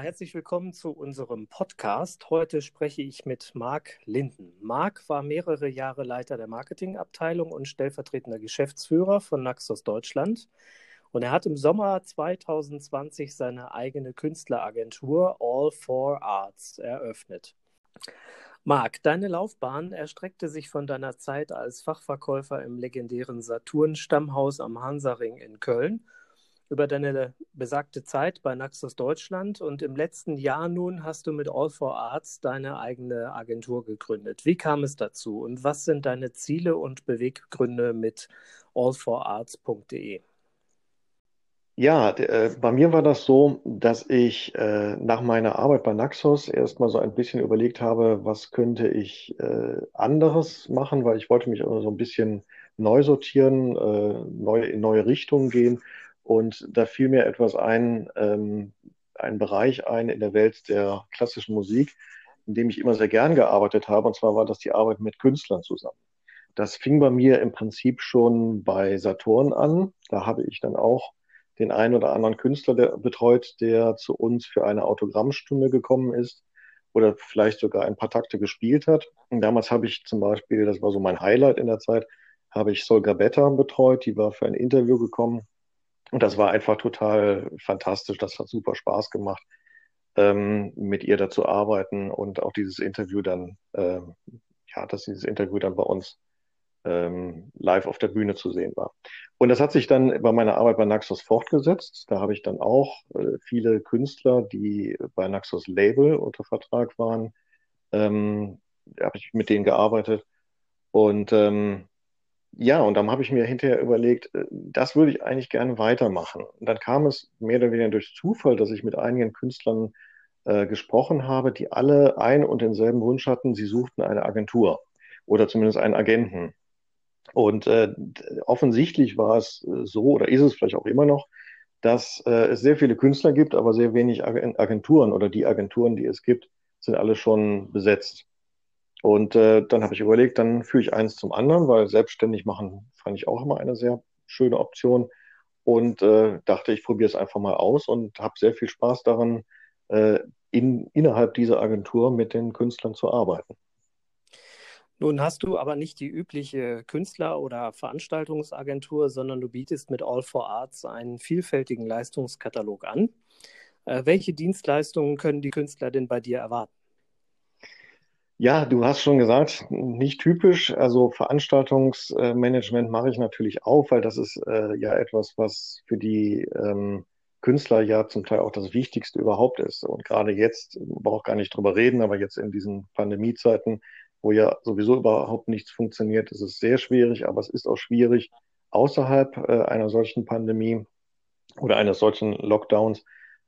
[0.00, 2.28] Herzlich willkommen zu unserem Podcast.
[2.28, 4.52] Heute spreche ich mit Marc Linden.
[4.60, 10.48] Marc war mehrere Jahre Leiter der Marketingabteilung und stellvertretender Geschäftsführer von Naxos Deutschland.
[11.12, 17.54] Und er hat im Sommer 2020 seine eigene Künstleragentur All for Arts eröffnet.
[18.64, 25.38] Marc, deine Laufbahn erstreckte sich von deiner Zeit als Fachverkäufer im legendären Saturn-Stammhaus am Hansaring
[25.38, 26.04] in Köln
[26.68, 31.48] über deine besagte Zeit bei Naxos Deutschland und im letzten Jahr nun hast du mit
[31.48, 34.44] All for Arts deine eigene Agentur gegründet.
[34.44, 38.28] Wie kam es dazu und was sind deine Ziele und Beweggründe mit
[38.74, 40.20] allforarts.de?
[41.78, 46.48] Ja, äh, bei mir war das so, dass ich äh, nach meiner Arbeit bei Naxos
[46.48, 51.50] erstmal so ein bisschen überlegt habe, was könnte ich äh, anderes machen, weil ich wollte
[51.50, 52.44] mich also so ein bisschen
[52.78, 55.80] neu sortieren, neu, in neue Richtungen gehen
[56.26, 58.72] und da fiel mir etwas ein, ähm,
[59.14, 61.94] ein Bereich ein in der Welt der klassischen Musik,
[62.46, 64.08] in dem ich immer sehr gern gearbeitet habe.
[64.08, 65.96] Und zwar war das die Arbeit mit Künstlern zusammen.
[66.56, 69.92] Das fing bei mir im Prinzip schon bei Saturn an.
[70.08, 71.12] Da habe ich dann auch
[71.60, 76.42] den einen oder anderen Künstler der, betreut, der zu uns für eine Autogrammstunde gekommen ist
[76.92, 79.06] oder vielleicht sogar ein paar Takte gespielt hat.
[79.28, 82.04] Und damals habe ich zum Beispiel, das war so mein Highlight in der Zeit,
[82.50, 84.06] habe ich Solga Betta betreut.
[84.06, 85.46] Die war für ein Interview gekommen
[86.10, 88.18] und das war einfach total fantastisch.
[88.18, 89.42] Das hat super Spaß gemacht,
[90.16, 94.14] ähm, mit ihr da zu arbeiten und auch dieses Interview dann, ähm,
[94.74, 96.18] ja, dass dieses Interview dann bei uns
[96.84, 98.92] ähm, live auf der Bühne zu sehen war.
[99.38, 102.06] Und das hat sich dann bei meiner Arbeit bei Naxos fortgesetzt.
[102.08, 107.34] Da habe ich dann auch äh, viele Künstler, die bei Naxos Label unter Vertrag waren,
[107.92, 108.60] ähm,
[109.00, 110.24] habe ich mit denen gearbeitet.
[110.92, 111.88] Und ähm,
[112.58, 116.44] ja, und dann habe ich mir hinterher überlegt, äh, das würde ich eigentlich gerne weitermachen.
[116.58, 119.92] Und dann kam es mehr oder weniger durch Zufall, dass ich mit einigen Künstlern
[120.44, 124.80] äh, gesprochen habe, die alle ein und denselben Wunsch hatten, sie suchten eine Agentur
[125.26, 126.54] oder zumindest einen Agenten.
[127.34, 127.92] Und äh,
[128.46, 131.28] offensichtlich war es äh, so, oder ist es vielleicht auch immer noch,
[131.82, 136.06] dass äh, es sehr viele Künstler gibt, aber sehr wenig Agenturen oder die Agenturen, die
[136.06, 136.48] es gibt,
[136.80, 138.26] sind alle schon besetzt.
[139.02, 142.90] Und äh, dann habe ich überlegt, dann führe ich eins zum anderen, weil selbstständig machen
[142.94, 145.08] fand ich auch immer eine sehr schöne Option.
[145.64, 149.44] Und äh, dachte, ich probiere es einfach mal aus und habe sehr viel Spaß daran,
[149.88, 150.20] äh,
[150.50, 153.56] in, innerhalb dieser Agentur mit den Künstlern zu arbeiten.
[154.98, 160.22] Nun hast du aber nicht die übliche Künstler- oder Veranstaltungsagentur, sondern du bietest mit All
[160.22, 163.10] for Arts einen vielfältigen Leistungskatalog an.
[163.84, 166.75] Äh, welche Dienstleistungen können die Künstler denn bei dir erwarten?
[168.38, 170.70] Ja, du hast schon gesagt, nicht typisch.
[170.74, 176.42] Also Veranstaltungsmanagement mache ich natürlich auch, weil das ist äh, ja etwas, was für die
[176.54, 177.06] ähm,
[177.40, 179.84] Künstler ja zum Teil auch das Wichtigste überhaupt ist.
[179.84, 183.80] Und gerade jetzt, brauche gar nicht drüber reden, aber jetzt in diesen Pandemiezeiten,
[184.20, 188.30] wo ja sowieso überhaupt nichts funktioniert, ist es sehr schwierig, aber es ist auch schwierig
[188.70, 190.84] außerhalb äh, einer solchen Pandemie
[191.58, 193.02] oder eines solchen Lockdowns,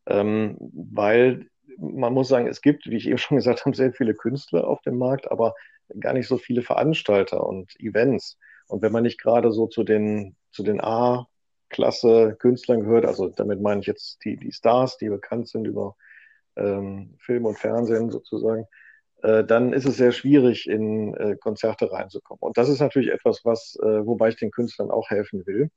[0.06, 4.15] ähm, weil man muss sagen, es gibt, wie ich eben schon gesagt habe, sehr viele
[4.15, 5.55] Künstler auf dem Markt, aber
[6.00, 8.39] gar nicht so viele Veranstalter und Events.
[8.66, 13.62] Und wenn man nicht gerade so zu den, zu den A-Klasse Künstlern gehört, also damit
[13.62, 15.97] meine ich jetzt die, die Stars, die bekannt sind über
[16.56, 18.67] ähm, Film und Fernsehen sozusagen,
[19.22, 22.41] äh, dann ist es sehr schwierig, in äh, Konzerte reinzukommen.
[22.41, 25.71] Und das ist natürlich etwas, was, äh, wobei ich den Künstlern auch helfen will.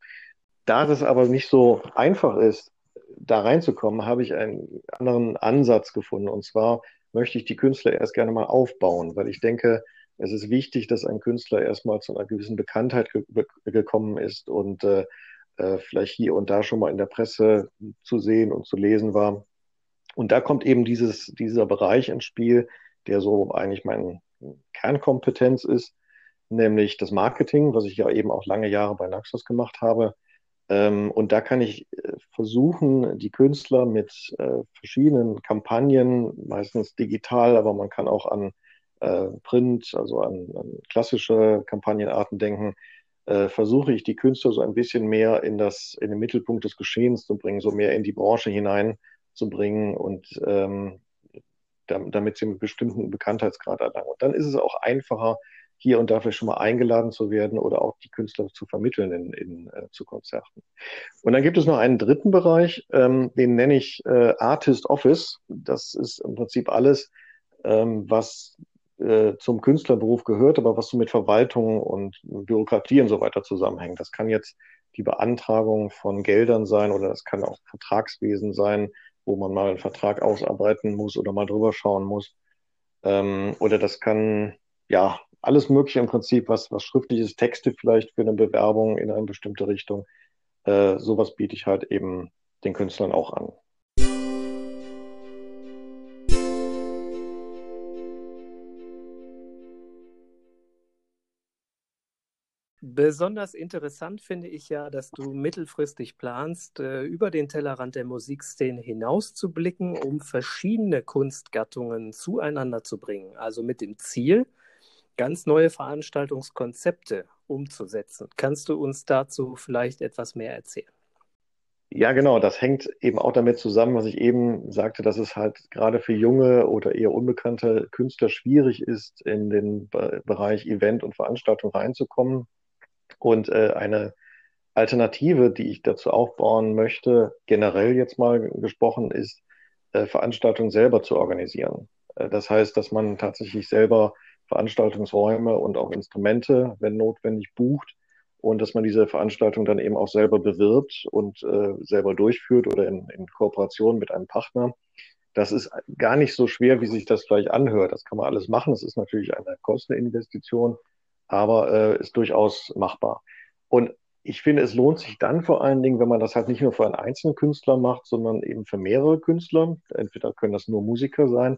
[0.65, 2.71] Da das aber nicht so einfach ist,
[3.17, 6.29] da reinzukommen, habe ich einen anderen Ansatz gefunden.
[6.29, 6.81] Und zwar
[7.13, 9.83] möchte ich die Künstler erst gerne mal aufbauen, weil ich denke,
[10.17, 13.23] es ist wichtig, dass ein Künstler erstmal zu einer gewissen Bekanntheit ge
[13.65, 15.05] gekommen ist und äh,
[15.57, 17.69] äh, vielleicht hier und da schon mal in der Presse
[18.03, 19.45] zu sehen und zu lesen war.
[20.15, 22.67] Und da kommt eben dieses, dieser Bereich ins Spiel,
[23.07, 24.21] der so eigentlich meine
[24.73, 25.95] Kernkompetenz ist,
[26.49, 30.15] nämlich das Marketing, was ich ja eben auch lange Jahre bei Naxos gemacht habe.
[30.71, 37.57] Ähm, und da kann ich äh, versuchen, die Künstler mit äh, verschiedenen Kampagnen, meistens digital,
[37.57, 38.53] aber man kann auch an
[39.01, 42.73] äh, Print, also an, an klassische Kampagnenarten denken,
[43.49, 47.27] versuche ich die Künstler so ein bisschen mehr in das, in den Mittelpunkt des Geschehens
[47.27, 48.97] zu bringen, so mehr in die Branche hinein
[49.33, 51.01] zu bringen und ähm,
[51.85, 54.09] damit sie einen bestimmten Bekanntheitsgrad erlangen.
[54.09, 55.37] Und dann ist es auch einfacher,
[55.81, 59.11] hier und da vielleicht schon mal eingeladen zu werden oder auch die Künstler zu vermitteln
[59.11, 60.61] in, in, äh, zu Konzerten.
[61.23, 65.39] Und dann gibt es noch einen dritten Bereich, ähm, den nenne ich äh, Artist Office.
[65.47, 67.09] Das ist im Prinzip alles,
[67.63, 68.57] ähm, was
[68.99, 73.99] äh, zum Künstlerberuf gehört, aber was so mit Verwaltung und Bürokratie und so weiter zusammenhängt.
[73.99, 74.55] Das kann jetzt
[74.97, 78.91] die Beantragung von Geldern sein oder das kann auch Vertragswesen sein,
[79.25, 82.35] wo man mal einen Vertrag ausarbeiten muss oder mal drüber schauen muss.
[83.01, 84.53] Ähm, oder das kann,
[84.87, 89.25] ja, alles Mögliche im Prinzip, was, was schriftliches Texte vielleicht für eine Bewerbung in eine
[89.25, 90.05] bestimmte Richtung.
[90.63, 92.31] Äh, sowas biete ich halt eben
[92.63, 93.51] den Künstlern auch an.
[102.83, 108.81] Besonders interessant finde ich ja, dass du mittelfristig planst, äh, über den Tellerrand der Musikszene
[108.81, 113.37] hinauszublicken, um verschiedene Kunstgattungen zueinander zu bringen.
[113.37, 114.45] Also mit dem Ziel,
[115.17, 118.29] ganz neue Veranstaltungskonzepte umzusetzen.
[118.37, 120.91] Kannst du uns dazu vielleicht etwas mehr erzählen?
[121.93, 122.39] Ja, genau.
[122.39, 126.13] Das hängt eben auch damit zusammen, was ich eben sagte, dass es halt gerade für
[126.13, 132.47] junge oder eher unbekannte Künstler schwierig ist, in den Bereich Event und Veranstaltung reinzukommen.
[133.19, 134.13] Und äh, eine
[134.73, 139.41] Alternative, die ich dazu aufbauen möchte, generell jetzt mal gesprochen, ist,
[139.91, 141.89] äh, Veranstaltungen selber zu organisieren.
[142.15, 144.13] Äh, das heißt, dass man tatsächlich selber
[144.51, 147.95] Veranstaltungsräume und auch Instrumente, wenn notwendig, bucht
[148.41, 152.85] und dass man diese Veranstaltung dann eben auch selber bewirbt und äh, selber durchführt oder
[152.87, 154.73] in, in Kooperation mit einem Partner.
[155.33, 157.93] Das ist gar nicht so schwer, wie sich das vielleicht anhört.
[157.93, 158.73] Das kann man alles machen.
[158.73, 160.75] Das ist natürlich eine Kosteninvestition,
[161.29, 163.21] aber äh, ist durchaus machbar.
[163.69, 163.91] Und
[164.23, 166.73] ich finde, es lohnt sich dann vor allen Dingen, wenn man das halt nicht nur
[166.73, 169.77] für einen einzelnen Künstler macht, sondern eben für mehrere Künstler.
[169.95, 171.57] Entweder können das nur Musiker sein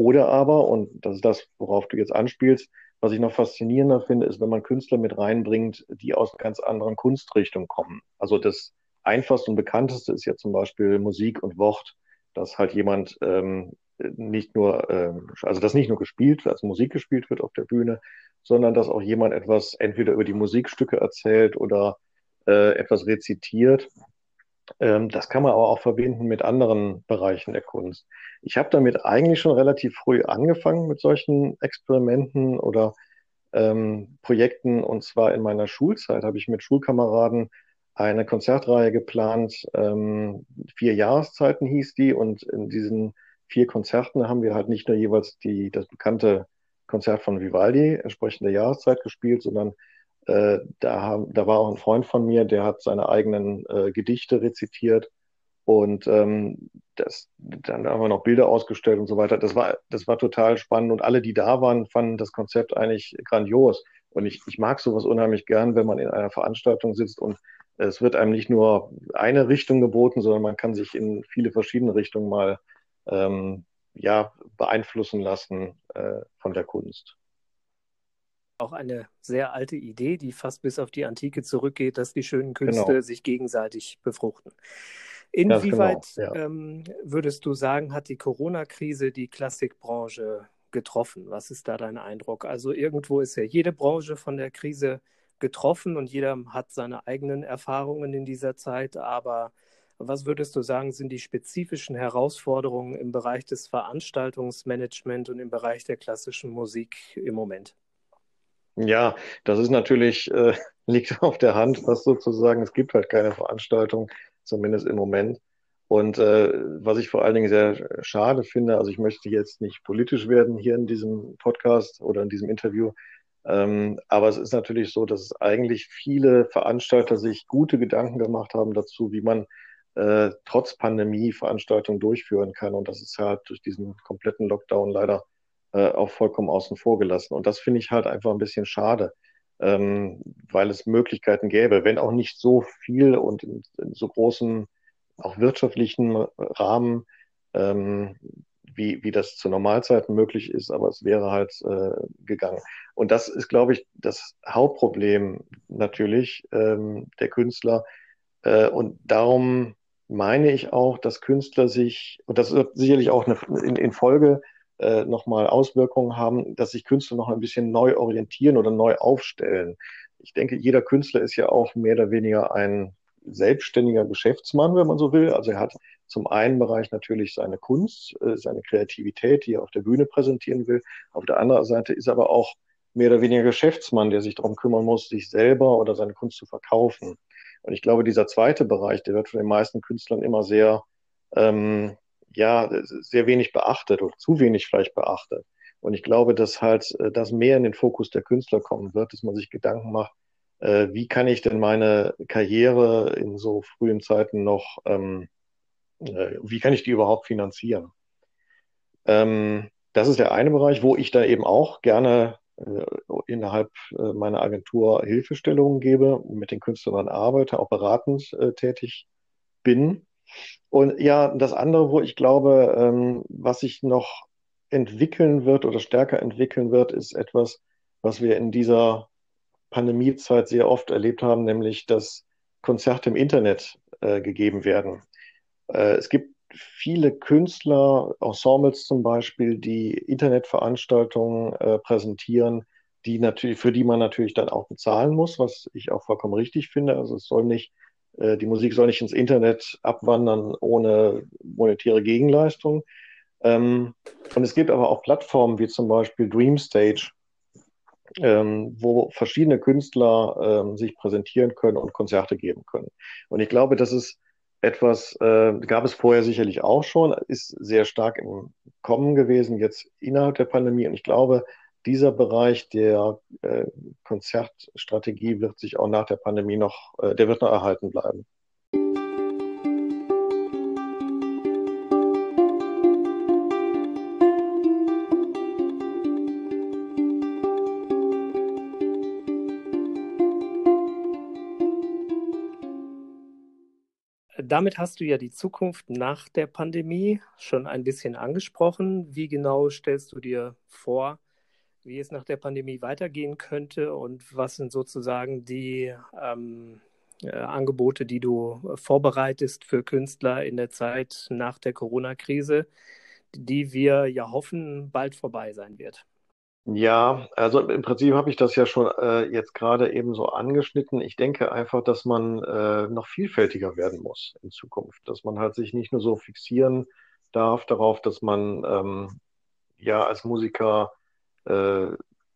[0.00, 2.70] oder aber, und das ist das, worauf du jetzt anspielst,
[3.02, 6.96] was ich noch faszinierender finde, ist, wenn man Künstler mit reinbringt, die aus ganz anderen
[6.96, 8.00] Kunstrichtung kommen.
[8.18, 11.96] Also das einfachste und bekannteste ist ja zum Beispiel Musik und Wort,
[12.32, 15.12] dass halt jemand ähm, nicht nur, äh,
[15.42, 18.00] also dass nicht nur gespielt, als Musik gespielt wird auf der Bühne,
[18.42, 21.98] sondern dass auch jemand etwas entweder über die Musikstücke erzählt oder
[22.46, 23.86] äh, etwas rezitiert.
[24.78, 28.06] Ähm, das kann man aber auch verbinden mit anderen Bereichen der Kunst.
[28.42, 32.94] Ich habe damit eigentlich schon relativ früh angefangen mit solchen Experimenten oder
[33.52, 34.82] ähm, Projekten.
[34.84, 37.50] Und zwar in meiner Schulzeit habe ich mit Schulkameraden
[37.94, 39.66] eine Konzertreihe geplant.
[39.74, 40.46] Ähm,
[40.76, 42.14] vier Jahreszeiten hieß die.
[42.14, 43.14] Und in diesen
[43.48, 46.46] vier Konzerten haben wir halt nicht nur jeweils die, das bekannte
[46.86, 49.74] Konzert von Vivaldi, entsprechend der Jahreszeit gespielt, sondern
[50.26, 54.42] da, haben, da war auch ein Freund von mir, der hat seine eigenen äh, Gedichte
[54.42, 55.10] rezitiert
[55.64, 59.38] und ähm, das, dann haben wir noch Bilder ausgestellt und so weiter.
[59.38, 63.16] Das war, das war total spannend und alle, die da waren, fanden das Konzept eigentlich
[63.24, 63.84] grandios.
[64.10, 67.38] Und ich, ich mag sowas unheimlich gern, wenn man in einer Veranstaltung sitzt und
[67.76, 71.94] es wird einem nicht nur eine Richtung geboten, sondern man kann sich in viele verschiedene
[71.94, 72.58] Richtungen mal
[73.06, 73.64] ähm,
[73.94, 77.16] ja, beeinflussen lassen äh, von der Kunst.
[78.60, 82.54] Auch eine sehr alte Idee, die fast bis auf die Antike zurückgeht, dass die schönen
[82.54, 83.00] Künste genau.
[83.00, 84.52] sich gegenseitig befruchten.
[85.32, 86.44] Inwieweit genau, ja.
[86.44, 91.30] ähm, würdest du sagen, hat die Corona-Krise die Klassikbranche getroffen?
[91.30, 92.44] Was ist da dein Eindruck?
[92.44, 95.00] Also irgendwo ist ja jede Branche von der Krise
[95.38, 99.52] getroffen und jeder hat seine eigenen Erfahrungen in dieser Zeit, aber
[100.02, 105.84] was würdest du sagen, sind die spezifischen Herausforderungen im Bereich des Veranstaltungsmanagements und im Bereich
[105.84, 107.76] der klassischen Musik im Moment?
[108.86, 110.54] Ja, das ist natürlich, äh,
[110.86, 114.10] liegt auf der Hand, was sozusagen, es gibt halt keine Veranstaltung,
[114.44, 115.38] zumindest im Moment.
[115.88, 116.52] Und äh,
[116.84, 120.56] was ich vor allen Dingen sehr schade finde, also ich möchte jetzt nicht politisch werden
[120.56, 122.92] hier in diesem Podcast oder in diesem Interview,
[123.44, 128.54] ähm, aber es ist natürlich so, dass es eigentlich viele Veranstalter sich gute Gedanken gemacht
[128.54, 129.46] haben dazu, wie man
[129.94, 132.74] äh, trotz Pandemie Veranstaltungen durchführen kann.
[132.74, 135.24] Und das ist halt durch diesen kompletten Lockdown leider
[135.72, 137.34] äh, auch vollkommen außen vor gelassen.
[137.34, 139.12] Und das finde ich halt einfach ein bisschen schade,
[139.60, 144.66] ähm, weil es Möglichkeiten gäbe, wenn auch nicht so viel und in, in so großen,
[145.18, 147.06] auch wirtschaftlichen Rahmen,
[147.54, 148.16] ähm,
[148.74, 151.90] wie, wie das zu Normalzeiten möglich ist, aber es wäre halt äh,
[152.24, 152.60] gegangen.
[152.94, 157.84] Und das ist, glaube ich, das Hauptproblem natürlich ähm, der Künstler.
[158.42, 159.74] Äh, und darum
[160.08, 164.40] meine ich auch, dass Künstler sich, und das wird sicherlich auch eine, in, in Folge
[164.80, 169.76] äh, nochmal Auswirkungen haben, dass sich Künstler noch ein bisschen neu orientieren oder neu aufstellen.
[170.18, 172.94] Ich denke, jeder Künstler ist ja auch mehr oder weniger ein
[173.26, 175.32] selbstständiger Geschäftsmann, wenn man so will.
[175.32, 175.74] Also er hat
[176.06, 180.66] zum einen Bereich natürlich seine Kunst, äh, seine Kreativität, die er auf der Bühne präsentieren
[180.66, 180.82] will.
[181.12, 182.54] Auf der anderen Seite ist er aber auch
[182.94, 186.46] mehr oder weniger Geschäftsmann, der sich darum kümmern muss, sich selber oder seine Kunst zu
[186.46, 187.16] verkaufen.
[187.62, 190.82] Und ich glaube, dieser zweite Bereich, der wird von den meisten Künstlern immer sehr,
[191.36, 191.96] ähm,
[192.34, 195.44] ja, sehr wenig beachtet oder zu wenig vielleicht beachtet.
[195.80, 199.12] Und ich glaube, dass halt äh, das mehr in den Fokus der Künstler kommen wird,
[199.12, 200.12] dass man sich Gedanken macht,
[200.60, 205.28] äh, wie kann ich denn meine Karriere in so frühen Zeiten noch ähm,
[206.00, 207.92] äh, wie kann ich die überhaupt finanzieren?
[209.06, 212.84] Ähm, das ist der eine Bereich, wo ich da eben auch gerne äh,
[213.26, 219.06] innerhalb äh, meiner Agentur Hilfestellungen gebe, mit den Künstlern arbeite, auch beratend äh, tätig
[219.62, 220.06] bin.
[220.68, 224.26] Und ja, das andere, wo ich glaube, ähm, was sich noch
[224.70, 227.60] entwickeln wird oder stärker entwickeln wird, ist etwas,
[228.02, 229.08] was wir in dieser
[229.70, 232.24] Pandemiezeit sehr oft erlebt haben, nämlich dass
[232.62, 235.02] Konzerte im Internet äh, gegeben werden.
[235.68, 242.64] Äh, es gibt viele Künstler, Ensembles zum Beispiel, die Internetveranstaltungen äh, präsentieren,
[243.06, 246.68] die natürlich, für die man natürlich dann auch bezahlen muss, was ich auch vollkommen richtig
[246.68, 246.96] finde.
[246.96, 247.72] Also es soll nicht,
[248.20, 252.84] die Musik soll nicht ins Internet abwandern ohne monetäre Gegenleistung.
[253.42, 253.94] Ähm,
[254.34, 257.10] und es gibt aber auch Plattformen wie zum Beispiel DreamStage,
[258.18, 262.88] ähm, wo verschiedene Künstler ähm, sich präsentieren können und Konzerte geben können.
[263.28, 264.18] Und ich glaube, das ist
[264.62, 269.90] etwas, äh, gab es vorher sicherlich auch schon, ist sehr stark im Kommen gewesen, jetzt
[270.00, 270.86] innerhalb der Pandemie.
[270.86, 271.44] Und ich glaube,
[271.86, 273.64] dieser Bereich der äh,
[274.04, 278.26] Konzertstrategie wird sich auch nach der Pandemie noch, äh, der wird noch erhalten bleiben.
[294.50, 299.14] damit hast du ja die Zukunft nach der Pandemie schon ein bisschen angesprochen.
[299.14, 301.20] Wie genau stellst du dir vor,
[301.84, 306.80] wie es nach der Pandemie weitergehen könnte und was sind sozusagen die ähm,
[307.22, 312.66] äh, Angebote, die du vorbereitest für Künstler in der Zeit nach der Corona-Krise,
[313.34, 316.06] die wir ja hoffen, bald vorbei sein wird?
[316.66, 321.00] Ja, also im Prinzip habe ich das ja schon äh, jetzt gerade eben so angeschnitten.
[321.00, 325.54] Ich denke einfach, dass man äh, noch vielfältiger werden muss in Zukunft, dass man halt
[325.54, 326.86] sich nicht nur so fixieren
[327.32, 329.20] darf darauf, dass man ähm,
[329.78, 330.92] ja als Musiker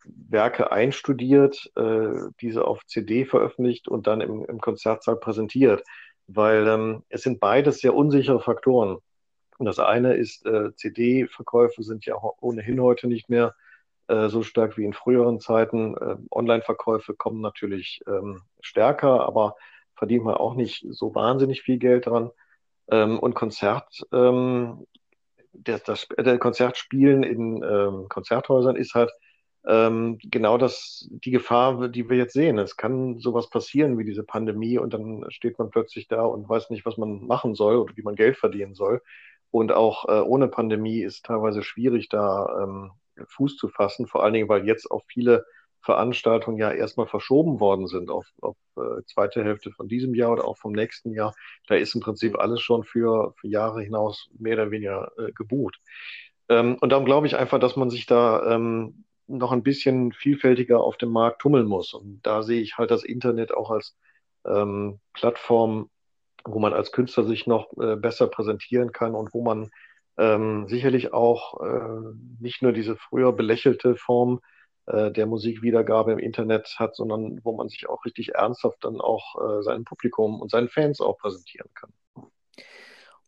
[0.04, 5.82] Werke einstudiert, äh, diese auf CD veröffentlicht und dann im, im Konzertsaal präsentiert,
[6.26, 8.98] weil ähm, es sind beides sehr unsichere Faktoren.
[9.58, 13.54] Und das eine ist, äh, CD-Verkäufe sind ja ohnehin heute nicht mehr
[14.08, 15.96] äh, so stark wie in früheren Zeiten.
[15.96, 19.56] Äh, Online-Verkäufe kommen natürlich ähm, stärker, aber
[19.96, 22.30] verdient man auch nicht so wahnsinnig viel Geld dran.
[22.90, 24.86] Ähm, und Konzert, ähm,
[25.54, 29.10] der, das, der Konzertspielen in ähm, Konzerthäusern ist halt
[29.66, 32.58] ähm, genau das, die Gefahr, die wir jetzt sehen.
[32.58, 36.70] Es kann sowas passieren wie diese Pandemie und dann steht man plötzlich da und weiß
[36.70, 39.00] nicht, was man machen soll oder wie man Geld verdienen soll.
[39.50, 42.90] Und auch äh, ohne Pandemie ist teilweise schwierig, da ähm,
[43.28, 45.46] Fuß zu fassen, vor allen Dingen, weil jetzt auch viele
[45.84, 50.46] Veranstaltungen ja erstmal verschoben worden sind auf, auf äh, zweite Hälfte von diesem Jahr oder
[50.46, 51.34] auch vom nächsten Jahr.
[51.68, 55.78] Da ist im Prinzip alles schon für, für Jahre hinaus mehr oder weniger äh, gebucht.
[56.48, 60.80] Ähm, und darum glaube ich einfach, dass man sich da ähm, noch ein bisschen vielfältiger
[60.80, 61.92] auf dem Markt tummeln muss.
[61.92, 63.96] Und da sehe ich halt das Internet auch als
[64.46, 65.90] ähm, Plattform,
[66.44, 69.70] wo man als Künstler sich noch äh, besser präsentieren kann und wo man
[70.16, 74.40] ähm, sicherlich auch äh, nicht nur diese früher belächelte Form
[74.86, 79.36] äh, der Musikwiedergabe im Internet hat, sondern wo man sich auch richtig ernsthaft dann auch
[79.40, 81.90] äh, seinem Publikum und seinen Fans auch präsentieren kann.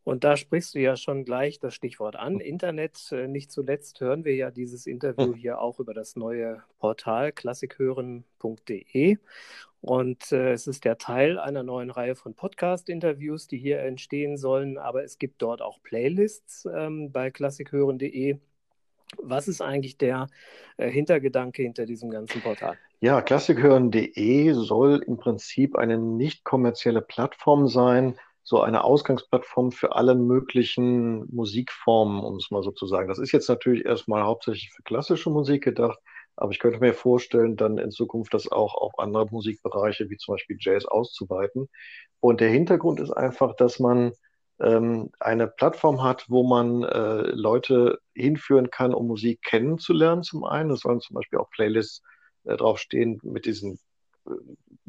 [0.07, 2.39] Und da sprichst du ja schon gleich das Stichwort an.
[2.39, 7.33] Internet, äh, nicht zuletzt hören wir ja dieses Interview hier auch über das neue Portal
[7.33, 9.17] klassikhören.de.
[9.81, 14.79] Und äh, es ist der Teil einer neuen Reihe von Podcast-Interviews, die hier entstehen sollen.
[14.79, 18.39] Aber es gibt dort auch Playlists ähm, bei klassikhören.de.
[19.19, 20.27] Was ist eigentlich der
[20.77, 22.77] äh, Hintergedanke hinter diesem ganzen Portal?
[23.01, 30.15] Ja, klassikhören.de soll im Prinzip eine nicht kommerzielle Plattform sein, so eine Ausgangsplattform für alle
[30.15, 33.09] möglichen Musikformen, um es mal so zu sagen.
[33.09, 35.99] Das ist jetzt natürlich erstmal hauptsächlich für klassische Musik gedacht,
[36.37, 40.35] aber ich könnte mir vorstellen, dann in Zukunft das auch auf andere Musikbereiche wie zum
[40.35, 41.69] Beispiel Jazz auszuweiten.
[42.21, 44.13] Und der Hintergrund ist einfach, dass man
[44.61, 50.71] ähm, eine Plattform hat, wo man äh, Leute hinführen kann, um Musik kennenzulernen zum einen.
[50.71, 52.03] Es sollen zum Beispiel auch Playlists
[52.45, 53.79] äh, draufstehen mit diesen
[54.27, 54.31] äh,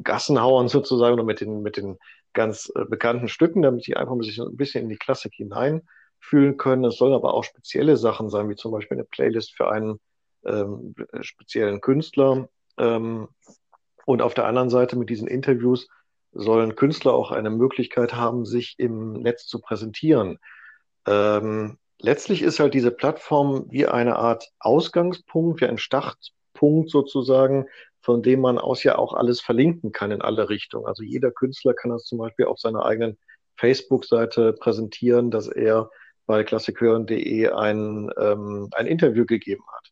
[0.01, 1.97] Gassenhauern sozusagen oder mit den, mit den
[2.33, 6.85] ganz äh, bekannten Stücken, damit sie einfach sich ein bisschen in die Klassik hineinfühlen können.
[6.85, 9.99] Es sollen aber auch spezielle Sachen sein, wie zum Beispiel eine Playlist für einen
[10.45, 12.47] ähm, speziellen Künstler.
[12.77, 13.27] Ähm,
[14.05, 15.89] und auf der anderen Seite mit diesen Interviews
[16.31, 20.39] sollen Künstler auch eine Möglichkeit haben, sich im Netz zu präsentieren.
[21.07, 27.67] Ähm, letztlich ist halt diese Plattform wie eine Art Ausgangspunkt, wie ein Startpunkt sozusagen
[28.07, 30.85] von dem man aus ja auch alles verlinken kann in alle Richtungen.
[30.85, 33.17] Also jeder Künstler kann das zum Beispiel auf seiner eigenen
[33.57, 35.89] Facebook-Seite präsentieren, dass er
[36.25, 39.86] bei klassikhören.de ein, ähm, ein Interview gegeben hat.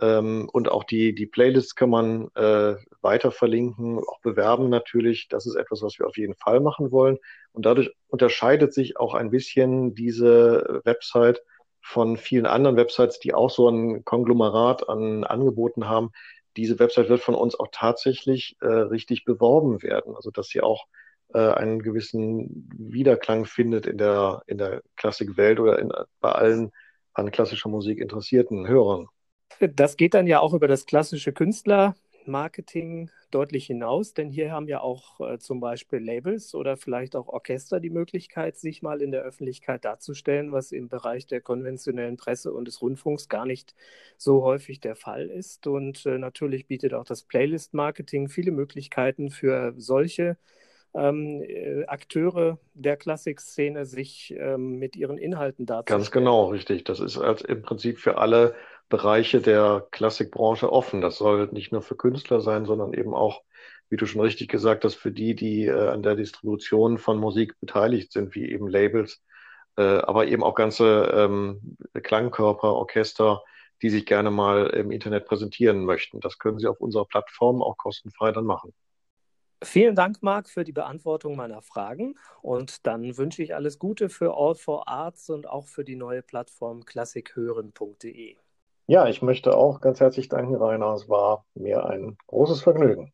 [0.00, 5.28] Ähm, und auch die, die Playlists kann man äh, weiter verlinken, auch bewerben natürlich.
[5.28, 7.18] Das ist etwas, was wir auf jeden Fall machen wollen.
[7.52, 11.42] Und dadurch unterscheidet sich auch ein bisschen diese Website
[11.80, 16.10] von vielen anderen Websites, die auch so ein Konglomerat an Angeboten haben.
[16.56, 20.86] Diese Website wird von uns auch tatsächlich äh, richtig beworben werden, also dass sie auch
[21.32, 26.72] äh, einen gewissen Wiederklang findet in der, in der Klassikwelt oder in, bei allen
[27.14, 29.08] an klassischer Musik interessierten Hörern.
[29.60, 34.80] Das geht dann ja auch über das klassische Künstlermarketing deutlich hinaus, denn hier haben ja
[34.80, 39.22] auch äh, zum Beispiel Labels oder vielleicht auch Orchester die Möglichkeit, sich mal in der
[39.22, 43.74] Öffentlichkeit darzustellen, was im Bereich der konventionellen Presse und des Rundfunks gar nicht
[44.16, 45.66] so häufig der Fall ist.
[45.66, 50.38] Und äh, natürlich bietet auch das Playlist-Marketing viele Möglichkeiten für solche
[50.94, 56.00] ähm, äh, Akteure der Klassikszene sich ähm, mit ihren Inhalten darzustellen.
[56.00, 56.84] Ganz genau, richtig.
[56.84, 58.54] Das ist als im Prinzip für alle
[58.88, 61.00] Bereiche der Klassikbranche offen.
[61.00, 63.42] Das soll nicht nur für Künstler sein, sondern eben auch,
[63.90, 67.58] wie du schon richtig gesagt hast, für die, die äh, an der Distribution von Musik
[67.60, 69.22] beteiligt sind, wie eben Labels,
[69.76, 73.42] äh, aber eben auch ganze ähm, Klangkörper, Orchester,
[73.82, 76.20] die sich gerne mal im Internet präsentieren möchten.
[76.20, 78.72] Das können sie auf unserer Plattform auch kostenfrei dann machen.
[79.62, 82.14] Vielen Dank, Marc, für die Beantwortung meiner Fragen.
[82.42, 86.22] Und dann wünsche ich alles Gute für All for Arts und auch für die neue
[86.22, 88.36] Plattform klassikhören.de.
[88.88, 90.92] Ja, ich möchte auch ganz herzlich danken, Rainer.
[90.94, 93.12] Es war mir ein großes Vergnügen.